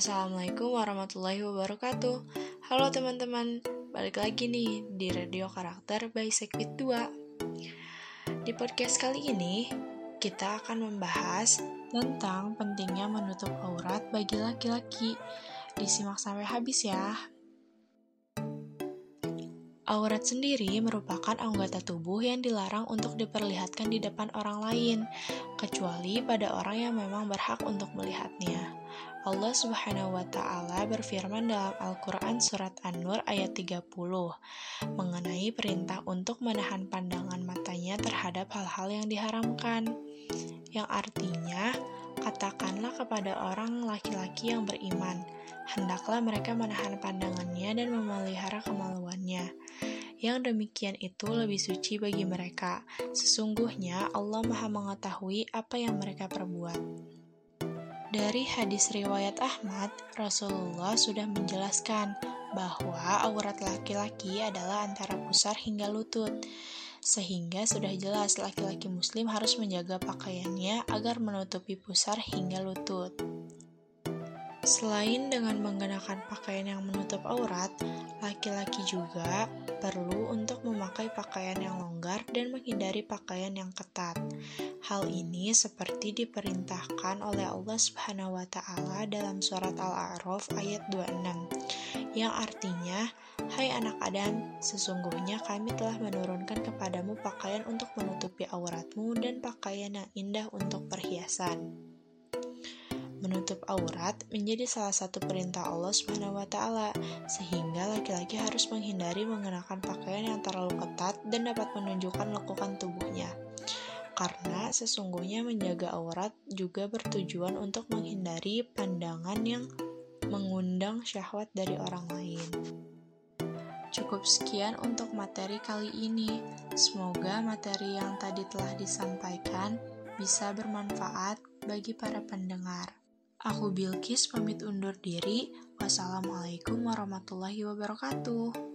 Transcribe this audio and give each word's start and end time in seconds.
Assalamualaikum 0.00 0.80
warahmatullahi 0.80 1.44
wabarakatuh. 1.44 2.16
Halo 2.72 2.88
teman-teman, 2.88 3.60
balik 3.92 4.16
lagi 4.16 4.48
nih 4.48 4.80
di 4.96 5.12
Radio 5.12 5.44
Karakter 5.52 6.08
by 6.08 6.32
Sekbit 6.32 6.72
2 6.80 8.40
Di 8.48 8.56
podcast 8.56 8.96
kali 8.96 9.28
ini, 9.28 9.68
kita 10.16 10.56
akan 10.64 10.88
membahas 10.88 11.60
tentang 11.92 12.56
pentingnya 12.56 13.12
menutup 13.12 13.52
aurat 13.60 14.00
bagi 14.08 14.40
laki-laki. 14.40 15.20
Disimak 15.76 16.16
sampai 16.16 16.48
habis 16.48 16.80
ya. 16.80 17.20
Aurat 19.84 20.24
sendiri 20.24 20.80
merupakan 20.80 21.36
anggota 21.36 21.76
tubuh 21.84 22.24
yang 22.24 22.40
dilarang 22.40 22.88
untuk 22.88 23.20
diperlihatkan 23.20 23.92
di 23.92 24.00
depan 24.00 24.32
orang 24.32 24.64
lain, 24.64 24.98
kecuali 25.60 26.24
pada 26.24 26.56
orang 26.56 26.88
yang 26.88 26.94
memang 26.96 27.28
berhak 27.28 27.60
untuk 27.68 27.92
melihatnya. 27.92 28.79
Allah 29.20 29.52
Subhanahu 29.52 30.16
wa 30.16 30.24
taala 30.32 30.88
berfirman 30.88 31.52
dalam 31.52 31.76
Al-Qur'an 31.76 32.40
surat 32.40 32.72
An-Nur 32.80 33.20
ayat 33.28 33.52
30 33.52 33.84
mengenai 34.96 35.52
perintah 35.52 36.00
untuk 36.08 36.40
menahan 36.40 36.88
pandangan 36.88 37.44
matanya 37.44 38.00
terhadap 38.00 38.48
hal-hal 38.56 38.88
yang 38.88 39.06
diharamkan. 39.12 39.92
Yang 40.72 40.88
artinya, 40.88 41.68
katakanlah 42.16 42.96
kepada 42.96 43.36
orang 43.52 43.84
laki-laki 43.84 44.56
yang 44.56 44.64
beriman, 44.64 45.20
hendaklah 45.68 46.24
mereka 46.24 46.56
menahan 46.56 46.96
pandangannya 46.96 47.76
dan 47.76 47.92
memelihara 47.92 48.64
kemaluannya. 48.64 49.52
Yang 50.16 50.48
demikian 50.48 50.96
itu 50.96 51.28
lebih 51.28 51.60
suci 51.60 52.00
bagi 52.00 52.24
mereka. 52.24 52.88
Sesungguhnya 53.12 54.08
Allah 54.16 54.40
Maha 54.48 54.72
Mengetahui 54.72 55.52
apa 55.52 55.76
yang 55.76 56.00
mereka 56.00 56.24
perbuat. 56.24 57.19
Dari 58.10 58.42
hadis 58.42 58.90
riwayat 58.90 59.38
Ahmad, 59.38 59.94
Rasulullah 60.18 60.98
sudah 60.98 61.30
menjelaskan 61.30 62.18
bahwa 62.58 62.98
aurat 63.22 63.54
laki-laki 63.62 64.42
adalah 64.42 64.82
antara 64.82 65.14
pusar 65.14 65.54
hingga 65.54 65.86
lutut. 65.86 66.42
Sehingga 66.98 67.70
sudah 67.70 67.94
jelas 67.94 68.34
laki-laki 68.42 68.90
muslim 68.90 69.30
harus 69.30 69.54
menjaga 69.62 70.02
pakaiannya 70.02 70.90
agar 70.90 71.22
menutupi 71.22 71.78
pusar 71.78 72.18
hingga 72.18 72.58
lutut. 72.58 73.29
Selain 74.60 75.32
dengan 75.32 75.56
mengenakan 75.64 76.20
pakaian 76.28 76.68
yang 76.76 76.84
menutup 76.84 77.24
aurat, 77.24 77.72
laki-laki 78.20 78.84
juga 78.84 79.48
perlu 79.80 80.28
untuk 80.28 80.60
memakai 80.68 81.08
pakaian 81.08 81.56
yang 81.56 81.80
longgar 81.80 82.20
dan 82.28 82.52
menghindari 82.52 83.00
pakaian 83.00 83.56
yang 83.56 83.72
ketat. 83.72 84.20
Hal 84.84 85.08
ini 85.08 85.56
seperti 85.56 86.12
diperintahkan 86.12 87.24
oleh 87.24 87.48
Allah 87.48 87.78
Subhanahu 87.80 88.36
wa 88.36 88.44
taala 88.44 89.08
dalam 89.08 89.40
surat 89.40 89.72
Al-A'raf 89.80 90.52
ayat 90.60 90.84
26 90.92 92.12
yang 92.12 92.32
artinya 92.36 93.08
Hai 93.50 93.72
anak 93.74 93.98
Adam, 93.98 94.62
sesungguhnya 94.62 95.42
kami 95.42 95.74
telah 95.74 95.98
menurunkan 95.98 96.62
kepadamu 96.62 97.18
pakaian 97.18 97.66
untuk 97.66 97.90
menutupi 97.98 98.46
auratmu 98.46 99.18
dan 99.18 99.42
pakaian 99.42 99.90
yang 99.90 100.08
indah 100.14 100.46
untuk 100.54 100.86
perhiasan 100.86 101.89
menutup 103.20 103.62
aurat 103.68 104.16
menjadi 104.32 104.66
salah 104.66 104.92
satu 104.92 105.20
perintah 105.22 105.68
Allah 105.68 105.92
Subhanahu 105.92 106.40
wa 106.40 106.48
taala, 106.48 106.90
sehingga 107.28 107.88
laki-laki 107.96 108.40
harus 108.40 108.68
menghindari 108.72 109.28
mengenakan 109.28 109.78
pakaian 109.80 110.36
yang 110.36 110.40
terlalu 110.40 110.74
ketat 110.80 111.20
dan 111.28 111.46
dapat 111.48 111.68
menunjukkan 111.76 112.28
lekukan 112.34 112.80
tubuhnya. 112.80 113.30
Karena 114.18 114.68
sesungguhnya 114.68 115.40
menjaga 115.40 115.96
aurat 115.96 116.36
juga 116.50 116.84
bertujuan 116.90 117.56
untuk 117.56 117.88
menghindari 117.88 118.66
pandangan 118.66 119.40
yang 119.46 119.64
mengundang 120.28 121.00
syahwat 121.04 121.48
dari 121.56 121.80
orang 121.80 122.04
lain. 122.12 122.44
Cukup 123.90 124.22
sekian 124.22 124.78
untuk 124.86 125.10
materi 125.10 125.58
kali 125.58 125.90
ini. 125.90 126.38
Semoga 126.78 127.42
materi 127.42 127.98
yang 127.98 128.14
tadi 128.22 128.46
telah 128.46 128.78
disampaikan 128.78 129.74
bisa 130.14 130.54
bermanfaat 130.54 131.42
bagi 131.66 131.96
para 131.96 132.22
pendengar. 132.22 132.99
Aku 133.40 133.72
Bilkis 133.72 134.28
pamit 134.28 134.60
undur 134.60 134.92
diri. 135.00 135.48
Wassalamualaikum 135.80 136.84
warahmatullahi 136.84 137.64
wabarakatuh. 137.64 138.69